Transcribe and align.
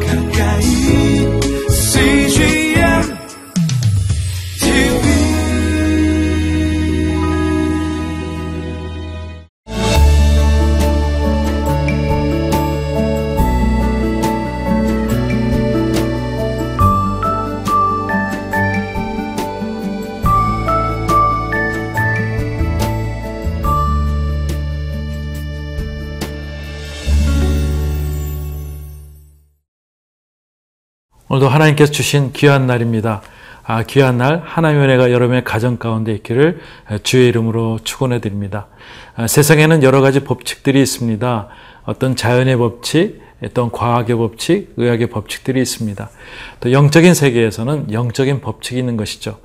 가까 0.00 0.21
오늘도 31.32 31.48
하나님께서 31.48 31.90
주신 31.90 32.30
귀한 32.34 32.66
날입니다. 32.66 33.22
아, 33.64 33.82
귀한 33.84 34.18
날 34.18 34.42
하나님의 34.44 34.84
은혜가 34.84 35.10
여러분의 35.12 35.44
가정 35.44 35.78
가운데 35.78 36.12
있기를 36.12 36.60
주의 37.04 37.26
이름으로 37.28 37.78
축원해 37.84 38.20
드립니다. 38.20 38.66
아, 39.16 39.26
세상에는 39.26 39.82
여러 39.82 40.02
가지 40.02 40.24
법칙들이 40.24 40.82
있습니다. 40.82 41.48
어떤 41.86 42.16
자연의 42.16 42.58
법칙, 42.58 43.22
어떤 43.44 43.70
과학의 43.70 44.16
법칙, 44.16 44.72
의학의 44.76 45.08
법칙들이 45.08 45.60
있습니다. 45.60 46.10
또 46.60 46.72
영적인 46.72 47.14
세계에서는 47.14 47.92
영적인 47.92 48.40
법칙이 48.40 48.78
있는 48.78 48.96
것이죠. 48.96 49.38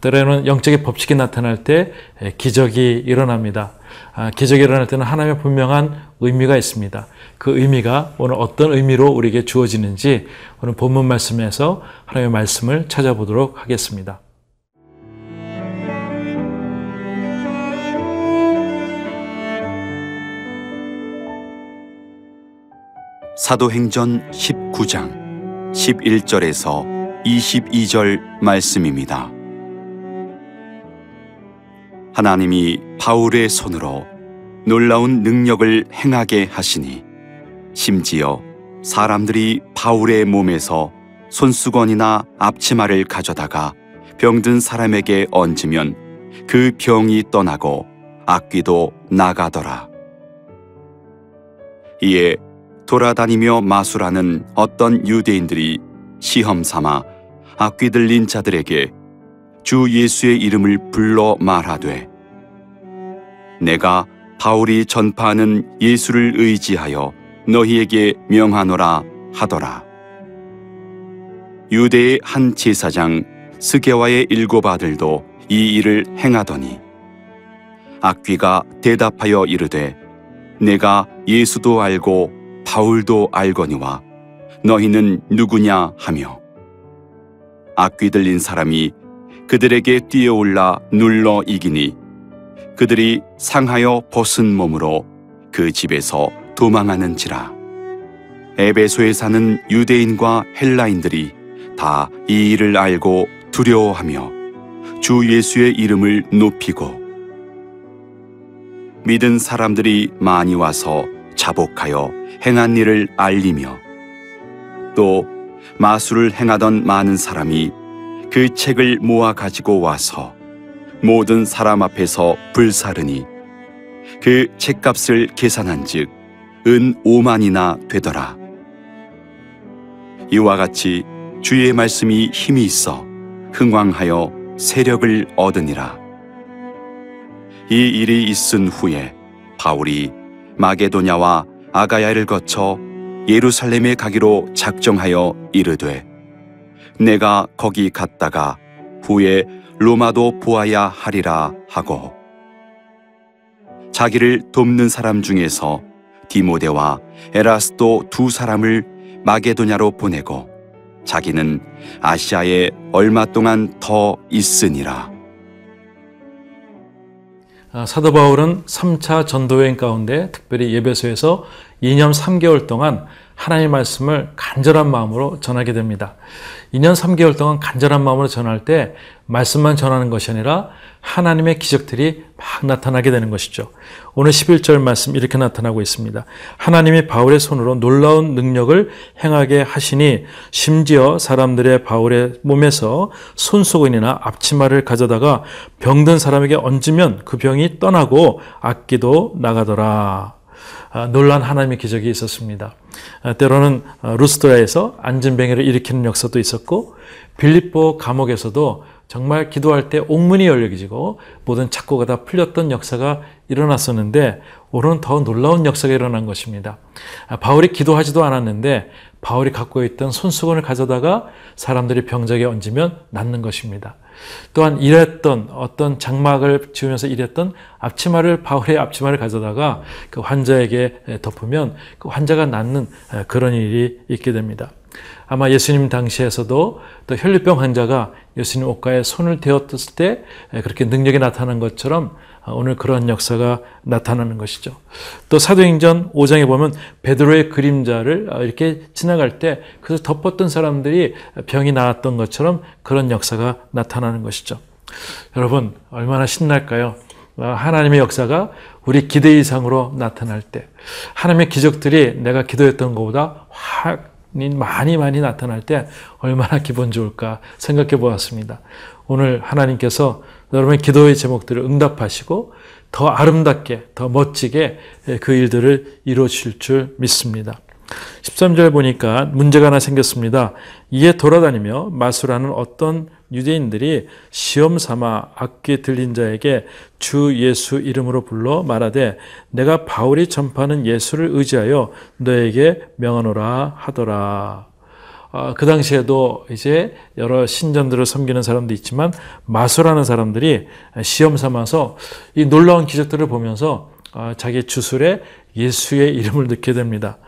때로는 0.00 0.46
영적인 0.46 0.82
법칙이 0.82 1.14
나타날 1.14 1.64
때 1.64 1.92
기적이 2.38 3.02
일어납니다. 3.06 3.72
아, 4.14 4.30
기적이 4.30 4.62
일어날 4.62 4.86
때는 4.86 5.04
하나님의 5.04 5.40
분명한 5.40 6.12
의미가 6.20 6.56
있습니다. 6.56 7.06
그 7.38 7.58
의미가 7.58 8.14
오늘 8.18 8.36
어떤 8.38 8.72
의미로 8.72 9.08
우리에게 9.08 9.44
주어지는지 9.44 10.26
오늘 10.62 10.74
본문 10.74 11.06
말씀에서 11.06 11.82
하나님의 12.06 12.32
말씀을 12.32 12.88
찾아보도록 12.88 13.60
하겠습니다. 13.60 14.20
사도행전 23.42 24.30
19장 24.30 25.72
11절에서 25.72 27.24
22절 27.24 28.20
말씀입니다. 28.40 29.32
하나님이 32.14 32.80
바울의 33.00 33.48
손으로 33.48 34.06
놀라운 34.64 35.24
능력을 35.24 35.86
행하게 35.92 36.44
하시니 36.52 37.02
심지어 37.74 38.40
사람들이 38.84 39.58
바울의 39.74 40.24
몸에서 40.26 40.92
손수건이나 41.28 42.22
앞치마를 42.38 43.02
가져다가 43.06 43.72
병든 44.18 44.60
사람에게 44.60 45.26
얹으면 45.32 45.96
그 46.46 46.70
병이 46.78 47.24
떠나고 47.32 47.86
악귀도 48.24 48.92
나가더라. 49.10 49.88
이에 52.02 52.36
돌아다니며 52.86 53.62
마술하는 53.62 54.44
어떤 54.54 55.06
유대인들이 55.06 55.78
시험 56.20 56.62
삼아 56.62 57.02
악귀 57.58 57.90
들린 57.90 58.26
자들에게 58.26 58.90
주 59.62 59.86
예수의 59.90 60.38
이름을 60.38 60.90
불러 60.90 61.36
말하되 61.40 62.08
내가 63.60 64.06
바울이 64.40 64.86
전파하는 64.86 65.78
예수를 65.80 66.34
의지하여 66.36 67.12
너희에게 67.46 68.14
명하노라 68.28 69.04
하더라. 69.34 69.84
유대의 71.70 72.20
한 72.22 72.54
제사장 72.54 73.24
스게와의 73.60 74.26
일곱 74.30 74.66
아들도 74.66 75.24
이 75.48 75.74
일을 75.76 76.04
행하더니 76.18 76.80
악귀가 78.00 78.64
대답하여 78.82 79.44
이르되 79.46 79.96
내가 80.60 81.06
예수도 81.26 81.80
알고 81.80 82.41
바울도 82.72 83.28
알거니와 83.32 84.00
너희는 84.64 85.20
누구냐 85.28 85.92
하며 85.98 86.40
악귀 87.76 88.08
들린 88.08 88.38
사람이 88.38 88.92
그들에게 89.46 90.00
뛰어올라 90.08 90.80
눌러 90.90 91.42
이기니 91.46 91.94
그들이 92.74 93.20
상하여 93.36 94.04
벗은 94.10 94.56
몸으로 94.56 95.04
그 95.52 95.70
집에서 95.70 96.30
도망하는지라. 96.56 97.52
에베소에 98.56 99.12
사는 99.12 99.58
유대인과 99.70 100.44
헬라인들이 100.56 101.32
다 101.76 102.08
이 102.26 102.52
일을 102.52 102.78
알고 102.78 103.26
두려워하며 103.50 104.30
주 105.02 105.30
예수의 105.30 105.72
이름을 105.72 106.24
높이고 106.32 106.98
믿은 109.04 109.38
사람들이 109.38 110.12
많이 110.18 110.54
와서 110.54 111.04
자복하여 111.36 112.12
행한 112.44 112.76
일을 112.76 113.08
알리며 113.16 113.78
또 114.94 115.26
마술을 115.78 116.32
행하던 116.32 116.84
많은 116.86 117.16
사람이 117.16 117.72
그 118.30 118.54
책을 118.54 118.98
모아 119.00 119.32
가지고 119.32 119.80
와서 119.80 120.34
모든 121.02 121.44
사람 121.44 121.82
앞에서 121.82 122.36
불사르니 122.54 123.26
그 124.22 124.46
책값을 124.56 125.28
계산한즉 125.34 126.08
은 126.66 126.94
5만이나 127.04 127.88
되더라. 127.88 128.36
이와 130.30 130.56
같이 130.56 131.02
주의 131.42 131.72
말씀이 131.72 132.30
힘이 132.32 132.64
있어 132.64 133.04
흥왕하여 133.52 134.56
세력을 134.58 135.26
얻으니라. 135.36 135.98
이 137.68 137.74
일이 137.74 138.24
있은 138.24 138.68
후에 138.68 139.14
바울이 139.58 140.12
마게도냐와 140.62 141.44
아가야를 141.72 142.24
거쳐 142.24 142.78
예루살렘에 143.26 143.96
가기로 143.96 144.46
작정하여 144.54 145.34
이르되 145.52 146.06
내가 147.00 147.48
거기 147.56 147.90
갔다가 147.90 148.58
후에 149.02 149.42
로마도 149.80 150.38
보아야 150.38 150.82
하리라 150.86 151.52
하고 151.68 152.12
자기를 153.90 154.52
돕는 154.52 154.88
사람 154.88 155.22
중에서 155.22 155.82
디모데와 156.28 157.00
에라스도 157.34 158.04
두 158.08 158.30
사람을 158.30 158.84
마게도냐로 159.24 159.90
보내고 159.90 160.48
자기는 161.04 161.60
아시아에 162.00 162.70
얼마 162.92 163.24
동안 163.24 163.74
더 163.80 164.16
있으니라. 164.30 165.11
아, 167.74 167.86
사도 167.86 168.12
바울은 168.12 168.64
3차 168.64 169.26
전도여행 169.26 169.78
가운데 169.78 170.30
특별히 170.30 170.74
예배소에서 170.74 171.44
2년 171.82 172.12
3개월 172.12 172.66
동안 172.66 173.06
하나님의 173.42 173.70
말씀을 173.70 174.28
간절한 174.36 174.88
마음으로 174.88 175.40
전하게 175.40 175.72
됩니다. 175.72 176.14
2년 176.72 176.94
3개월 176.94 177.36
동안 177.36 177.58
간절한 177.58 178.02
마음으로 178.02 178.28
전할 178.28 178.64
때 178.64 178.94
말씀만 179.26 179.74
전하는 179.74 180.10
것이 180.10 180.30
아니라 180.30 180.68
하나님의 181.00 181.58
기적들이 181.58 182.24
막 182.36 182.64
나타나게 182.64 183.10
되는 183.10 183.30
것이죠. 183.30 183.72
오늘 184.14 184.30
11절 184.30 184.80
말씀 184.80 185.16
이렇게 185.16 185.38
나타나고 185.38 185.82
있습니다. 185.82 186.24
하나님이 186.56 187.08
바울의 187.08 187.40
손으로 187.40 187.74
놀라운 187.74 188.36
능력을 188.36 188.90
행하게 189.24 189.62
하시니 189.62 190.24
심지어 190.52 191.18
사람들의 191.18 191.82
바울의 191.82 192.34
몸에서 192.42 193.10
손수건이나 193.34 194.20
앞치마를 194.22 194.84
가져다가 194.84 195.42
병든 195.80 196.20
사람에게 196.20 196.54
얹으면 196.54 197.22
그 197.24 197.38
병이 197.38 197.80
떠나고 197.80 198.40
악기도 198.60 199.34
나가더라. 199.36 200.41
아, 200.94 201.06
놀란 201.06 201.40
하나님의 201.40 201.78
기적이 201.78 202.10
있었습니다. 202.10 202.74
아, 203.22 203.32
때로는 203.32 203.82
아, 204.02 204.14
루스트라에서 204.18 204.96
안진뱅이를 205.00 205.64
일으키는 205.64 206.04
역사도 206.04 206.38
있었고 206.38 206.96
빌립보 207.38 207.96
감옥에서도 207.96 208.84
정말 209.08 209.48
기도할 209.48 209.88
때 209.88 209.98
옥문이 210.06 210.46
열려지고 210.46 211.18
모든 211.46 211.70
착고가 211.70 212.04
다 212.04 212.24
풀렸던 212.24 212.70
역사가 212.70 213.22
일어났었는데 213.48 214.42
오늘은 214.70 215.00
더 215.00 215.24
놀라운 215.24 215.64
역사가 215.64 215.92
일어난 215.92 216.26
것입니다. 216.26 216.78
바울이 217.40 217.72
기도하지도 217.72 218.24
않았는데 218.24 218.90
바울이 219.20 219.52
갖고 219.52 219.84
있던 219.84 220.10
손수건을 220.10 220.62
가져다가 220.62 221.26
사람들이 221.56 222.04
병적에 222.06 222.44
얹으면 222.44 223.00
낫는 223.10 223.42
것입니다. 223.42 223.96
또한 224.54 224.80
일했던 224.80 225.48
어떤 225.52 225.98
장막을 225.98 226.72
지으면서 226.72 227.06
일했던 227.06 227.52
앞치마를 227.78 228.42
바울의 228.42 228.78
앞치마를 228.78 229.18
가져다가 229.18 229.82
그 230.10 230.20
환자에게 230.20 231.20
덮으면 231.22 231.74
그 231.98 232.08
환자가 232.08 232.46
낫는 232.46 232.88
그런 233.26 233.54
일이 233.54 233.98
있게 234.08 234.32
됩니다. 234.32 234.70
아마 235.26 235.48
예수님 235.48 235.88
당시에서도 235.88 236.80
또 237.06 237.16
혈류병 237.16 237.60
환자가 237.60 238.12
예수님 238.36 238.68
옷가에 238.68 239.02
손을 239.02 239.40
대었을 239.40 239.94
때 239.96 240.24
그렇게 240.50 240.84
능력이 240.84 241.18
나타난 241.18 241.58
것처럼 241.58 242.14
오늘 242.46 242.74
그런 242.74 243.08
역사가 243.08 243.60
나타나는 243.82 244.36
것이죠. 244.36 244.76
또 245.28 245.38
사도행전 245.38 246.10
5장에 246.12 246.46
보면 246.46 246.74
베드로의 247.02 247.50
그림자를 247.50 248.28
이렇게 248.40 248.82
지나갈 248.94 249.38
때 249.38 249.60
그래서 249.80 250.02
덮었던 250.02 250.48
사람들이 250.48 251.14
병이 251.46 251.72
나았던 251.72 252.16
것처럼 252.16 252.62
그런 252.82 253.10
역사가 253.10 253.58
나타나는 253.70 254.22
것이죠. 254.22 254.58
여러분 255.36 255.74
얼마나 255.90 256.26
신날까요? 256.26 256.96
하나님의 257.36 257.98
역사가 257.98 258.50
우리 258.84 259.08
기대 259.08 259.38
이상으로 259.38 259.94
나타날 259.96 260.42
때 260.42 260.68
하나님의 261.14 261.48
기적들이 261.48 262.16
내가 262.16 262.42
기도했던 262.42 262.94
것보다 262.94 263.46
확 263.48 264.12
많이 264.32 264.96
많이 264.96 265.20
나타날 265.20 265.60
때 265.60 265.86
얼마나 266.18 266.58
기분 266.58 266.90
좋을까 266.90 267.40
생각해 267.58 268.00
보았습니다. 268.00 268.60
오늘 269.06 269.40
하나님께서 269.42 270.22
여러분의 270.52 270.78
기도의 270.78 271.16
제목들을 271.16 271.62
응답하시고 271.62 272.52
더 272.90 273.06
아름답게, 273.08 273.88
더 273.94 274.08
멋지게 274.08 274.78
그 275.20 275.32
일들을 275.32 276.00
이루어 276.04 276.28
주실 276.28 276.58
줄 276.58 276.94
믿습니다. 276.98 277.60
13절 278.22 278.72
보니까 278.72 279.26
문제가 279.26 279.66
하나 279.66 279.78
생겼습니다. 279.78 280.54
이에 280.90 281.12
돌아다니며 281.12 281.90
마수라는 281.90 282.50
어떤 282.52 283.08
유대인들이 283.32 284.08
시험 284.30 284.78
삼아 284.78 285.30
악기 285.34 285.82
들린 285.82 286.14
자에게 286.14 286.66
주 286.98 287.34
예수 287.36 287.80
이름으로 287.80 288.24
불러 288.24 288.62
말하되 288.62 289.18
내가 289.50 289.84
바울이 289.84 290.28
전파하는 290.28 290.86
예수를 290.86 291.30
의지하여 291.32 291.92
너에게 292.18 292.82
명하노라 292.96 293.74
하더라. 293.76 294.71
어, 295.32 295.54
그 295.54 295.64
당시에도 295.64 296.46
이제 296.50 296.94
여러 297.16 297.46
신전들을 297.46 298.04
섬기는 298.04 298.42
사람도 298.42 298.74
있지만 298.74 299.12
마수라는 299.46 300.04
사람들이 300.04 300.68
시험 301.02 301.36
삼아서 301.36 301.96
이 302.34 302.44
놀라운 302.44 302.86
기적들을 302.86 303.26
보면서 303.28 303.90
어, 304.14 304.34
자기 304.36 304.64
주술에 304.64 305.22
예수의 305.56 306.14
이름을 306.14 306.46
넣게 306.48 306.72
됩니다. 306.72 307.18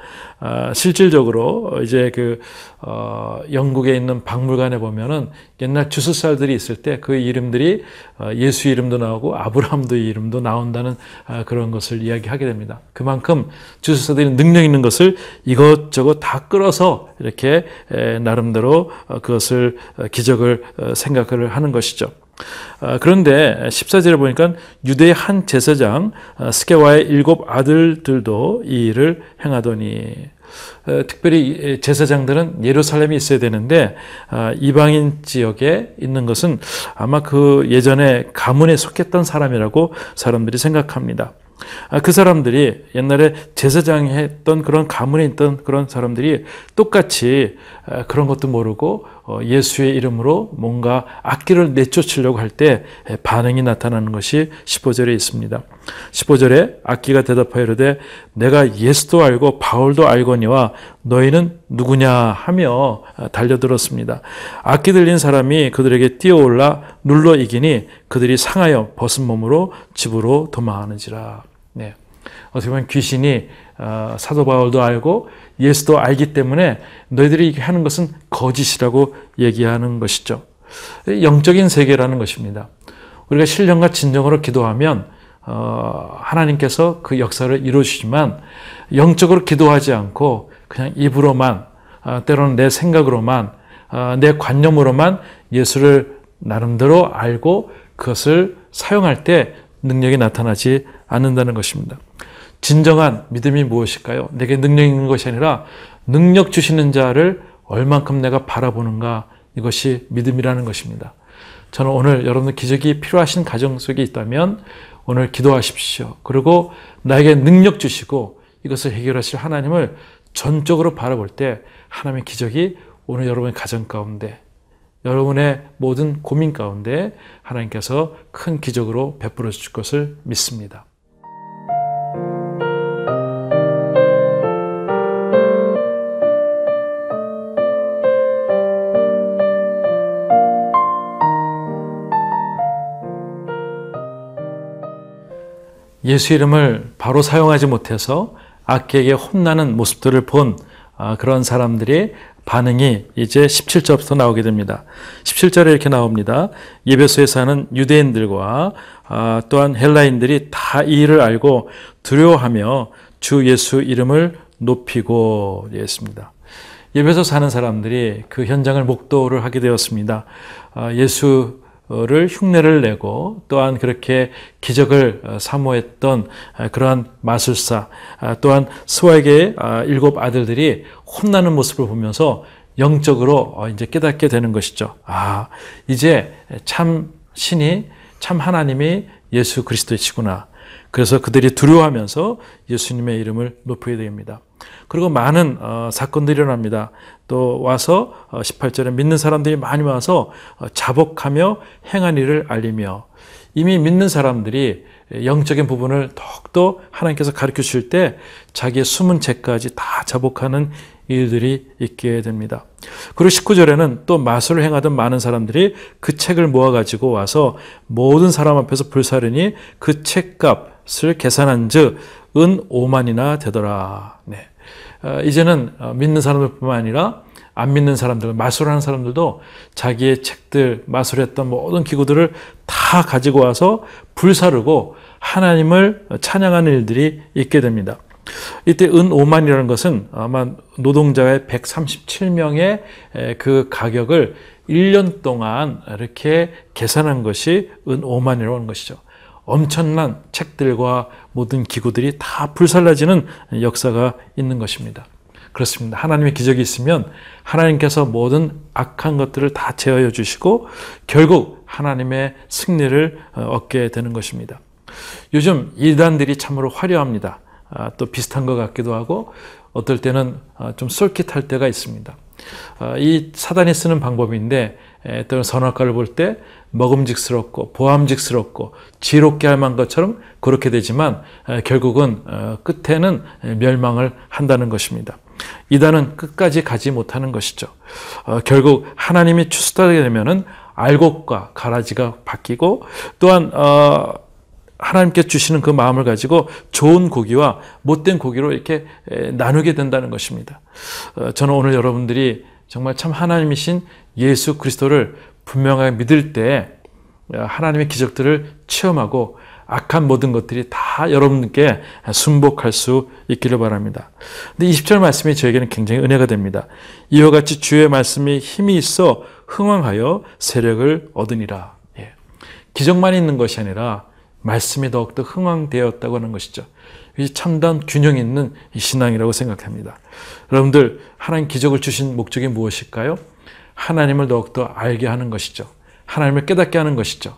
아, 0.41 0.75
실질적으로 0.75 1.81
이제 1.83 2.11
그 2.15 2.41
어, 2.81 3.41
영국에 3.53 3.97
있는 3.97 4.25
박물관에 4.25 4.79
보면은 4.79 5.31
옛날 5.63 5.89
주술살들이 5.89 6.55
있을 6.55 6.77
때 6.77 6.99
그 7.05 7.15
이름들이 7.15 7.85
어, 8.19 8.31
예수 8.35 8.69
이름도 8.69 8.99
나오고 8.99 9.37
아브라함도 9.37 9.97
이름도 9.97 10.41
나온다는 10.41 10.97
아, 11.27 11.45
그런 11.45 11.71
것을 11.71 12.03
이야기하게 12.03 12.47
됩니다. 12.47 12.81
그만큼 12.93 13.49
주술사들이 13.81 14.37
능력 14.37 14.65
있는 14.65 14.81
것을 14.83 15.17
이것저것 15.45 16.15
다 16.21 16.49
끌어서 16.49 17.11
이렇게 17.21 17.67
에, 17.91 18.19
나름대로 18.21 18.91
어, 19.07 19.19
그것을 19.21 19.77
어, 19.99 20.05
기적을 20.09 20.65
어, 20.79 20.95
생각을 20.95 21.49
하는 21.49 21.73
것이죠. 21.73 22.11
아, 22.81 22.99
그런데 22.99 23.57
14절에 23.69 24.19
보니까 24.19 24.55
유대의 24.85 25.13
한 25.13 25.47
제사장 25.47 26.13
아, 26.37 26.51
스케와의 26.51 27.05
일곱 27.05 27.47
아들들도 27.49 28.63
이 28.67 28.87
일을 28.87 29.23
행하더니 29.45 30.31
어, 30.87 31.03
특별히 31.07 31.81
제사장들은 31.81 32.65
예루살렘에 32.65 33.17
있어야 33.17 33.39
되는데 33.39 33.97
아, 34.29 34.53
이방인 34.59 35.21
지역에 35.23 35.95
있는 36.01 36.27
것은 36.27 36.59
아마 36.95 37.23
그 37.23 37.67
예전에 37.71 38.29
가문에 38.33 38.77
속했던 38.77 39.25
사람이라고 39.25 39.95
사람들이 40.15 40.59
생각합니다. 40.59 41.33
아, 41.89 42.01
그 42.01 42.13
사람들이 42.13 42.85
옛날에 42.95 43.35
제사장이 43.55 44.11
했던 44.11 44.63
그런 44.63 44.89
가문에 44.89 45.25
있던 45.27 45.65
그런 45.65 45.89
사람들이 45.89 46.45
똑같이 46.77 47.57
아, 47.87 48.05
그런 48.07 48.27
것도 48.27 48.49
모르고 48.49 49.07
어, 49.23 49.24
예수의 49.43 49.95
이름으로 49.97 50.51
뭔가 50.57 51.07
악기를 51.23 51.75
내쫓으려고 51.75 52.39
할 52.39 52.51
때 52.51 52.85
반응이 53.23 53.63
나타나는 53.63 54.13
것이 54.13 54.51
15절에 54.65 55.13
있습니다. 55.15 55.63
15절에 56.13 56.77
악기가 56.85 57.23
대답하여 57.23 57.65
이르되 57.65 57.99
내가 58.35 58.77
예수도 58.77 59.23
알고 59.25 59.59
바울도 59.59 60.07
알거니와 60.07 60.73
너희는 61.03 61.61
누구냐 61.69 62.11
하며 62.11 63.03
아, 63.17 63.29
달려들었습니다. 63.29 64.21
악기 64.63 64.93
들린 64.93 65.19
사람이 65.19 65.71
그들에게 65.71 66.19
뛰어올라 66.19 66.83
눌러 67.03 67.35
이기니 67.35 67.89
그들이 68.09 68.37
상하여 68.37 68.93
벗은 68.95 69.27
몸으로 69.27 69.73
집으로 69.95 70.49
도망하는지라. 70.53 71.43
네. 71.73 71.95
어떻게 72.51 72.71
보면 72.71 72.87
귀신이 72.87 73.49
어, 73.79 74.17
사도 74.19 74.45
바울도 74.45 74.83
알고 74.83 75.29
예수도 75.61 75.99
알기 75.99 76.33
때문에 76.33 76.81
너희들이 77.09 77.55
하는 77.59 77.83
것은 77.83 78.09
거짓이라고 78.31 79.15
얘기하는 79.39 80.01
것이죠. 80.01 80.43
영적인 81.09 81.69
세계라는 81.69 82.19
것입니다. 82.19 82.69
우리가 83.29 83.45
신령과 83.47 83.91
진정으로 83.91 84.41
기도하면 84.41 85.07
어, 85.47 86.19
하나님께서 86.21 87.01
그 87.03 87.19
역사를 87.19 87.67
이루시지만 87.67 88.41
영적으로 88.95 89.45
기도하지 89.45 89.93
않고 89.93 90.51
그냥 90.69 90.93
입으로만 90.97 91.67
어, 92.03 92.23
때로는 92.25 92.57
내 92.57 92.71
생각으로만 92.71 93.53
어, 93.91 94.17
내 94.19 94.37
관념으로만 94.37 95.21
예수를 95.53 96.19
나름대로 96.39 97.13
알고 97.13 97.71
그것을 97.97 98.57
사용할 98.73 99.25
때 99.25 99.55
능력이 99.83 100.19
나타나지 100.19 100.87
않는다는 101.07 101.55
것입니다. 101.55 101.99
진정한 102.65 103.27
믿음이 103.29 103.63
무엇일까요? 103.65 104.31
내게 104.33 104.57
능력 104.57 104.85
있는 104.85 105.07
것이 105.07 105.29
아니라 105.29 105.67
능력 106.07 106.51
주시는 106.51 106.93
자를 106.93 107.43
얼만큼 107.65 108.23
내가 108.23 108.47
바라보는가 108.47 109.29
이것이 109.55 110.07
믿음이라는 110.09 110.65
것입니다. 110.65 111.13
저는 111.73 111.91
오늘 111.91 112.25
여러분들 112.25 112.55
기적이 112.55 113.01
필요하신 113.01 113.45
가정 113.45 113.79
속에 113.79 114.03
있다면 114.05 114.63
오늘 115.05 115.31
기도하십시오. 115.31 116.17
그리고 116.23 116.73
나에게 117.03 117.35
능력 117.35 117.79
주시고 117.79 118.41
이것을 118.65 118.93
해결하실 118.93 119.39
하나님을 119.41 119.97
전적으로 120.33 120.95
바라볼 120.95 121.29
때 121.29 121.61
하나님의 121.91 122.25
기적이 122.25 122.79
오늘 123.07 123.27
여러분의 123.27 123.53
가정 123.53 123.87
가운데 123.87 124.41
여러분의 125.05 125.65
모든 125.77 126.23
고민 126.23 126.55
가운데 126.55 127.15
하나님께서 127.43 128.17
큰 128.31 128.63
기적으로 128.63 129.19
베풀어 129.19 129.51
주실 129.51 129.75
것을 129.75 130.17
믿습니다. 130.23 130.87
예수 146.05 146.35
이름을 146.35 146.93
바로 146.99 147.23
사용하지 147.23 147.67
못해서 147.67 148.35
악기에게 148.67 149.13
혼나는 149.13 149.77
모습들을 149.77 150.27
본 150.27 150.57
아, 150.97 151.17
그런 151.17 151.43
사람들이 151.43 152.13
반응이 152.45 153.07
이제 153.17 153.47
17절부터 153.47 154.17
나오게 154.17 154.43
됩니다. 154.43 154.85
17절에 155.25 155.69
이렇게 155.69 155.89
나옵니다. 155.89 156.51
예배소에 156.87 157.27
사는 157.27 157.67
유대인들과 157.75 158.73
아, 159.07 159.43
또한 159.49 159.77
헬라인들이 159.77 160.49
다 160.51 160.83
이 160.83 161.01
일을 161.01 161.21
알고 161.21 161.71
두려워하며 162.03 162.91
주 163.21 163.47
예수 163.49 163.81
이름을 163.81 164.39
높이고 164.59 165.69
이랬습니다. 165.73 166.33
예배소 166.95 167.25
사는 167.25 167.49
사람들이 167.51 168.25
그 168.29 168.45
현장을 168.45 168.83
목도를 168.85 169.43
하게 169.43 169.61
되었습니다. 169.61 170.25
아, 170.75 170.93
예수 170.93 171.64
를 171.87 172.29
흉내를 172.31 172.81
내고 172.81 173.43
또한 173.47 173.79
그렇게 173.79 174.31
기적을 174.63 175.21
어, 175.23 175.39
사모했던 175.39 176.29
어, 176.59 176.69
그러한 176.69 177.11
마술사 177.21 177.89
아, 178.21 178.35
또한 178.41 178.67
스와에게 178.87 179.53
아, 179.59 179.83
일곱 179.83 180.17
아들들이 180.17 180.85
혼나는 181.05 181.55
모습을 181.55 181.87
보면서 181.87 182.45
영적으로 182.79 183.53
어, 183.57 183.69
이제 183.69 183.85
깨닫게 183.85 184.29
되는 184.29 184.53
것이죠. 184.53 184.95
아 185.05 185.49
이제 185.87 186.33
참 186.65 187.13
신이 187.35 187.91
참 188.19 188.41
하나님이 188.41 189.05
예수 189.35 189.63
그리스도이시구나. 189.63 190.47
그래서 190.95 191.21
그들이 191.21 191.57
두려워하면서 191.57 192.39
예수님의 192.71 193.19
이름을 193.19 193.57
높이게 193.65 193.97
됩니다. 193.97 194.41
그리고 194.87 195.09
많은 195.09 195.59
어, 195.61 195.91
사건들이 195.93 196.37
일어납니다. 196.37 196.93
또 197.27 197.61
와서 197.61 198.15
어, 198.31 198.43
18절에 198.43 198.93
믿는 198.93 199.17
사람들이 199.17 199.57
많이 199.57 199.83
와서 199.83 200.31
어, 200.57 200.69
자복하며 200.69 201.57
행한 201.93 202.17
일을 202.17 202.45
알리며 202.47 203.07
이미 203.55 203.77
믿는 203.81 204.09
사람들이 204.09 204.85
영적인 205.25 205.67
부분을 205.67 206.11
더욱더 206.15 206.79
하나님께서 206.93 207.33
가르쳐 207.33 207.63
주실 207.63 207.89
때 207.89 208.17
자기의 208.53 208.85
숨은 208.85 209.19
죄까지 209.19 209.75
다 209.75 210.05
자복하는 210.07 210.71
일들이 211.09 211.67
있게 211.81 212.23
됩니다. 212.23 212.67
그리고 213.17 213.31
19절에는 213.31 214.07
또 214.07 214.19
마술을 214.19 214.63
행하던 214.63 214.93
많은 214.93 215.19
사람들이 215.19 215.75
그 215.99 216.17
책을 216.17 216.47
모아가지고 216.47 217.11
와서 217.11 217.57
모든 217.89 218.31
사람 218.31 218.59
앞에서 218.59 218.91
불사르니 218.91 219.55
그 219.81 220.05
책값 220.05 220.74
을 221.05 221.19
계산한 221.19 221.69
즉, 221.69 221.99
은 222.37 222.69
5만이나 222.69 223.41
되더라. 223.41 224.19
네. 224.25 224.49
어, 225.03 225.21
이제는 225.23 225.75
어, 225.79 225.93
믿는 225.95 226.21
사람들 226.21 226.59
뿐만 226.59 226.79
아니라 226.79 227.23
안 227.55 227.73
믿는 227.73 227.95
사람들, 227.95 228.35
마술하는 228.35 228.81
사람들도 228.81 229.41
자기의 229.75 230.23
책들, 230.23 230.85
마술했던 230.87 231.49
모든 231.49 231.85
기구들을 231.85 232.33
다 232.67 233.03
가지고 233.03 233.41
와서 233.41 233.85
불사르고 234.15 234.97
하나님을 235.21 236.07
찬양하는 236.21 236.73
일들이 236.73 237.23
있게 237.35 237.61
됩니다. 237.61 237.99
이때 238.67 238.87
은 238.87 239.11
5만이라는 239.11 239.69
것은 239.69 240.09
아마 240.13 240.49
노동자의 240.79 241.41
137명의 241.41 242.83
그 243.39 243.69
가격을 243.71 244.35
1년 244.69 245.23
동안 245.23 245.83
이렇게 245.89 246.53
계산한 246.73 247.23
것이 247.23 247.71
은 247.87 248.01
5만이라고 248.01 248.55
하는 248.55 248.67
것이죠. 248.67 248.97
엄청난 249.45 250.23
책들과 250.33 251.09
모든 251.33 251.65
기구들이 251.65 252.17
다 252.19 252.55
불살라지는 252.55 253.27
역사가 253.61 254.15
있는 254.37 254.59
것입니다. 254.59 255.07
그렇습니다. 255.53 255.97
하나님의 255.99 256.35
기적이 256.35 256.61
있으면 256.61 257.11
하나님께서 257.45 258.05
모든 258.05 258.61
악한 258.75 259.17
것들을 259.17 259.51
다 259.51 259.73
제어해 259.77 260.11
주시고 260.11 260.67
결국 261.07 261.63
하나님의 261.67 262.35
승리를 262.49 263.19
어, 263.35 263.43
얻게 263.43 263.91
되는 263.91 264.13
것입니다. 264.13 264.61
요즘 265.33 265.73
이단들이 265.77 266.37
참으로 266.37 266.69
화려합니다. 266.69 267.41
아, 267.71 267.91
또 267.97 268.07
비슷한 268.07 268.47
것 268.47 268.57
같기도 268.57 268.95
하고 268.95 269.33
어떨 269.73 269.99
때는 269.99 270.39
아, 270.57 270.73
좀 270.77 270.89
쏠깃할 270.89 271.49
때가 271.49 271.69
있습니다. 271.69 272.17
아, 272.79 272.97
이 272.99 273.31
사단이 273.35 273.75
쓰는 273.75 274.01
방법인데 274.01 274.79
때로 275.29 275.43
선악과를 275.43 275.93
볼 275.93 276.15
때 276.15 276.39
먹음직스럽고 276.71 277.73
보암직스럽고 277.73 278.75
지롭게 279.01 279.47
할 279.47 279.57
만한 279.57 279.77
것처럼 279.77 280.21
그렇게 280.41 280.71
되지만 280.71 281.23
결국은 281.65 282.23
어, 282.27 282.59
끝에는 282.63 283.23
멸망을 283.59 284.13
한다는 284.29 284.69
것입니다. 284.69 285.19
이단은 285.71 286.17
끝까지 286.17 286.65
가지 286.65 286.91
못하는 286.91 287.33
것이죠. 287.33 287.69
어, 288.25 288.41
결국 288.41 288.87
하나님이 288.97 289.49
추수하게 289.49 290.03
되면은 290.03 290.45
알곡과 290.75 291.51
가라지가 291.55 292.19
바뀌고 292.25 292.83
또한 293.19 293.51
어, 293.55 294.15
하나님께 294.79 295.23
주시는 295.23 295.61
그 295.61 295.71
마음을 295.71 296.05
가지고 296.05 296.49
좋은 296.73 297.09
고기와 297.09 297.61
못된 297.83 298.19
고기로 298.19 298.53
이렇게 298.53 298.85
나누게 299.33 299.75
된다는 299.75 300.11
것입니다. 300.11 300.61
어, 301.15 301.31
저는 301.33 301.55
오늘 301.55 301.75
여러분들이 301.75 302.45
정말 302.69 302.97
참 302.97 303.13
하나님이신 303.13 303.83
예수 304.17 304.59
그리스도를 304.59 305.17
분명하게 305.45 305.93
믿을 305.93 306.33
때 306.33 306.71
하나님의 307.33 307.89
기적들을 307.89 308.53
체험하고 308.67 309.39
악한 309.67 310.07
모든 310.07 310.33
것들이 310.33 310.67
다 310.69 311.11
여러분께 311.11 311.81
순복할 312.13 312.71
수 312.73 313.09
있기를 313.29 313.59
바랍니다. 313.59 314.11
근데 314.57 314.71
20절 314.71 314.99
말씀이 314.99 315.35
저에게는 315.35 315.71
굉장히 315.71 316.03
은혜가 316.03 316.27
됩니다. 316.27 316.67
이와 317.11 317.31
같이 317.31 317.61
주의 317.61 317.89
말씀이 317.89 318.39
힘이 318.39 318.77
있어 318.77 319.25
흥왕하여 319.47 320.25
세력을 320.39 321.11
얻으니라. 321.15 321.77
예. 321.99 322.13
기적만 322.75 323.15
있는 323.15 323.39
것이 323.39 323.61
아니라 323.61 324.05
말씀이 324.45 324.91
더욱더 324.91 325.23
흥왕되었다고 325.23 326.17
하는 326.17 326.33
것이죠. 326.33 326.67
이 327.17 327.33
참단 327.33 327.81
균형 327.89 328.19
있는 328.19 328.53
신앙이라고 328.77 329.33
생각합니다. 329.33 329.99
여러분들 330.53 331.01
하나님 331.17 331.49
기적을 331.49 331.81
주신 331.81 332.15
목적이 332.15 332.49
무엇일까요? 332.49 333.17
하나님을 333.75 334.29
더욱더 334.29 334.65
알게 334.65 335.07
하는 335.07 335.31
것이죠. 335.31 335.67
하나님을 336.05 336.45
깨닫게 336.45 336.77
하는 336.77 336.95
것이죠. 336.95 337.37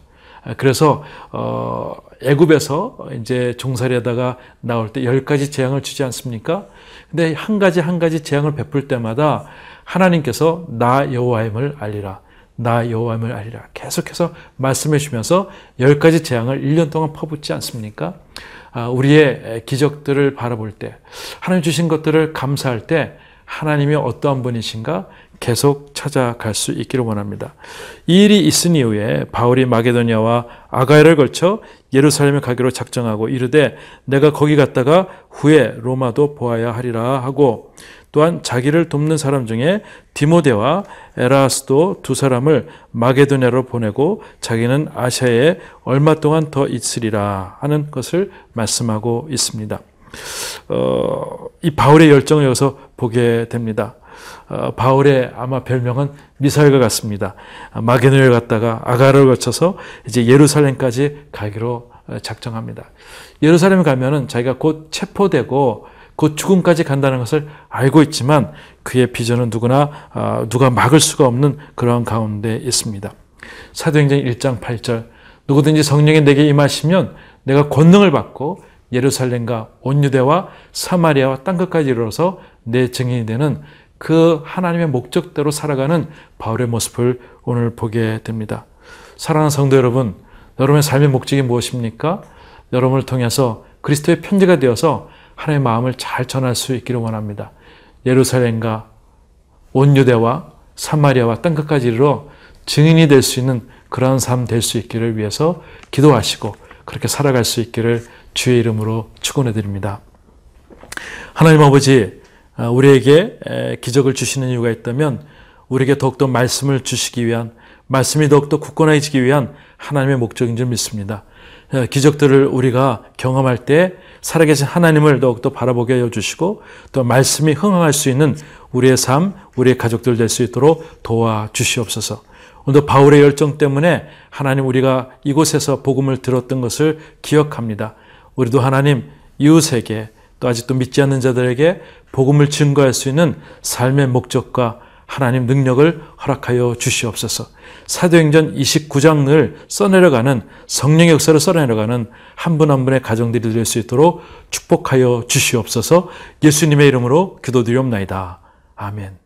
그래서 0.57 1.05
어, 1.31 1.95
애굽에서 2.23 3.09
이제 3.21 3.55
종살이하다가 3.57 4.39
나올 4.61 4.93
때 4.93 5.05
열 5.05 5.25
가지 5.25 5.51
재앙을 5.51 5.83
주지 5.83 6.03
않습니까? 6.05 6.67
근데 7.11 7.35
한 7.35 7.59
가지 7.59 7.81
한 7.81 7.99
가지 7.99 8.23
재앙을 8.23 8.55
베풀 8.55 8.89
때마다 8.89 9.47
하나님께서 9.85 10.67
나 10.69 11.13
여호와임을 11.13 11.77
알리라. 11.79 12.21
나 12.57 12.91
여호와임을 12.91 13.33
알리라. 13.33 13.69
계속해서 13.75 14.35
말씀해 14.57 14.99
주면서 14.99 15.49
열 15.79 15.99
가지 15.99 16.23
재앙을 16.23 16.63
1년 16.63 16.91
동안 16.91 17.13
퍼붓지 17.13 17.53
않습니까? 17.53 18.15
아, 18.73 18.89
우리의 18.89 19.63
기적들을 19.67 20.35
바라볼 20.35 20.73
때 20.73 20.97
하나님 21.41 21.63
주신 21.63 21.89
것들을 21.89 22.33
감사할 22.33 22.87
때 22.87 23.17
하나님이 23.45 23.95
어떠한 23.95 24.43
분이신가 24.43 25.07
계속 25.41 25.95
찾아갈 25.95 26.55
수 26.55 26.73
있기를 26.73 27.05
원합니다. 27.05 27.55
이 28.07 28.25
일이 28.25 28.47
있은 28.47 28.75
이후에 28.75 29.25
바울이 29.33 29.67
마게도니아와 29.67 30.47
아가야를 30.71 31.17
걸쳐 31.17 31.61
예루살렘에 31.93 32.41
가기로 32.41 32.71
작정하고 32.71 33.29
이르되 33.29 33.77
내가 34.05 34.33
거기 34.33 34.57
갔다가 34.57 35.09
후에 35.31 35.75
로마도 35.79 36.35
보아야 36.35 36.73
하리라 36.73 37.23
하고 37.23 37.75
또한 38.13 38.43
자기를 38.43 38.89
돕는 38.89 39.19
사람 39.19 39.47
중에 39.47 39.83
디모데와 40.15 40.85
에라스도 41.19 42.01
두 42.03 42.15
사람을 42.15 42.69
마게도냐로 42.91 43.67
보내고 43.67 44.23
자기는 44.41 44.89
아시아에 44.95 45.59
얼마 45.85 46.15
동안 46.15 46.51
더 46.51 46.67
있으리라 46.67 47.59
하는 47.61 47.91
것을 47.91 48.31
말씀하고 48.55 49.29
있습니다. 49.31 49.81
어, 50.69 51.47
이 51.61 51.71
바울의 51.73 52.11
열정을 52.11 52.45
여기서 52.45 52.79
보게 52.97 53.49
됩니다. 53.51 53.97
어, 54.49 54.73
바울의 54.73 55.33
아마 55.37 55.65
별명은 55.65 56.13
미사일과 56.39 56.79
같습니다. 56.79 57.35
마게노를 57.75 58.31
갔다가 58.31 58.83
아가를 58.85 59.27
거쳐서 59.27 59.77
이제 60.07 60.27
예루살렘까지 60.27 61.27
가기로 61.33 61.91
어, 62.09 62.19
작정합니다. 62.21 62.85
예루살렘 63.43 63.83
가면은 63.83 64.29
자기가 64.29 64.59
곧 64.59 64.89
체포되고 64.91 65.87
곧 66.17 66.37
죽음까지 66.37 66.85
간다는 66.85 67.19
것을 67.19 67.47
알고 67.69 68.03
있지만 68.03 68.53
그의 68.83 69.13
비전은 69.13 69.51
누구나 69.51 69.91
어, 70.15 70.47
누가 70.49 70.71
막을 70.71 70.99
수가 71.01 71.27
없는 71.27 71.59
그러한 71.75 72.05
가운데 72.05 72.57
있습니다. 72.57 73.13
사도행전 73.73 74.21
1장 74.25 74.61
8절 74.61 75.07
누구든지 75.47 75.83
성령이 75.83 76.23
내게 76.23 76.47
임하시면 76.47 77.15
내가 77.45 77.69
권능을 77.69 78.11
받고 78.11 78.63
예루살렘과 78.93 79.69
온 79.81 80.03
유대와 80.05 80.49
사마리아와 80.73 81.43
땅 81.45 81.57
끝까지 81.57 81.91
이르러서 81.91 82.41
내 82.63 82.91
증인이 82.91 83.27
되는 83.27 83.63
그 83.99 84.43
하나님의 84.45 84.89
목적대로 84.89 85.51
살아가는 85.51 86.09
바울의 86.39 86.67
모습을 86.69 87.21
오늘 87.43 87.75
보게 87.75 88.21
됩니다. 88.25 88.67
사랑하는 89.17 89.51
성도 89.51 89.77
여러분, 89.77 90.15
여러분의 90.59 90.83
삶의 90.83 91.09
목적이 91.09 91.43
무엇입니까? 91.43 92.23
여러분을 92.73 93.05
통해서 93.07 93.65
그리스도의 93.81 94.21
편지가 94.21 94.59
되어서 94.59 95.09
하나님의 95.35 95.65
마음을 95.65 95.95
잘 95.95 96.27
전할 96.27 96.55
수 96.55 96.75
있기를 96.75 97.01
원합니다. 97.01 97.53
예루살렘과 98.05 98.91
온 99.73 99.97
유대와 99.97 100.53
사마리아와 100.75 101.37
땅끝까지 101.43 101.89
이르러 101.89 102.29
증인이 102.67 103.09
될 103.09 103.23
수 103.23 103.41
있는 103.41 103.69
그러한 103.89 104.19
삶 104.19 104.45
될 104.47 104.61
수 104.61 104.79
있기를 104.79 105.17
위해서 105.17 105.63
기도하시고 105.91 106.55
그렇게 106.85 107.09
살아갈 107.09 107.45
수 107.45 107.61
있기를 107.61 108.05
주의 108.35 108.59
이름으로 108.59 109.11
축원해 109.21 109.53
드립니다. 109.53 110.01
하나님 111.33 111.63
아버지 111.63 112.21
아, 112.23 112.26
우리에게 112.59 113.79
기적을 113.81 114.15
주시는 114.15 114.49
이유가 114.49 114.71
있다면 114.71 115.25
우리에게 115.69 115.99
더욱더 115.99 116.27
말씀을 116.27 116.81
주시기 116.81 117.27
위한 117.27 117.53
말씀이 117.87 118.29
더욱더 118.29 118.59
굳건해지기 118.59 119.23
위한 119.23 119.55
하나님의 119.77 120.17
목적인 120.19 120.57
줄 120.57 120.67
믿습니다. 120.67 121.25
기적들을 121.91 122.47
우리가 122.47 123.03
경험할 123.17 123.59
때 123.59 123.95
살아계신 124.21 124.67
하나님을 124.67 125.21
더욱더 125.21 125.51
바라보게 125.51 125.95
하여 125.95 126.11
주시고 126.11 126.63
또 126.93 127.05
말씀이 127.05 127.53
흥황할 127.53 127.93
수 127.93 128.09
있는 128.09 128.37
우리의 128.73 128.97
삶, 128.97 129.35
우리의 129.57 129.77
가족들 129.77 130.17
될 130.17 130.29
수 130.29 130.43
있도록 130.43 131.03
도와 131.03 131.49
주시옵소서. 131.53 132.23
오늘 132.65 132.87
바울의 132.87 133.21
열정 133.23 133.59
때문에 133.59 134.07
하나님 134.31 134.67
우리가 134.67 135.11
이곳에서 135.23 135.83
복음을 135.83 136.17
들었던 136.19 136.61
것을 136.61 136.99
기억합니다. 137.23 137.95
우리도 138.35 138.61
하나님 138.61 139.11
이웃에게 139.39 140.11
또 140.41 140.49
아직도 140.49 140.75
믿지 140.75 141.01
않는 141.03 141.21
자들에게 141.21 141.81
복음을 142.13 142.51
증거할 142.51 142.93
수 142.93 143.09
있는 143.09 143.37
삶의 143.63 144.09
목적과 144.09 144.81
하나님 145.07 145.47
능력을 145.47 146.03
허락하여 146.27 146.75
주시옵소서. 146.79 147.47
사도행전 147.87 148.57
29장을 148.57 149.55
써내려가는 149.69 150.43
성령의 150.67 151.13
역사를 151.13 151.39
써내려가는 151.39 152.11
한분한 152.35 152.85
분의 152.85 153.03
가정들이 153.03 153.53
될 153.53 153.65
수 153.65 153.79
있도록 153.79 154.23
축복하여 154.51 155.25
주시옵소서. 155.29 156.09
예수님의 156.43 156.89
이름으로 156.89 157.39
기도드리옵나이다. 157.43 158.41
아멘. 158.75 159.26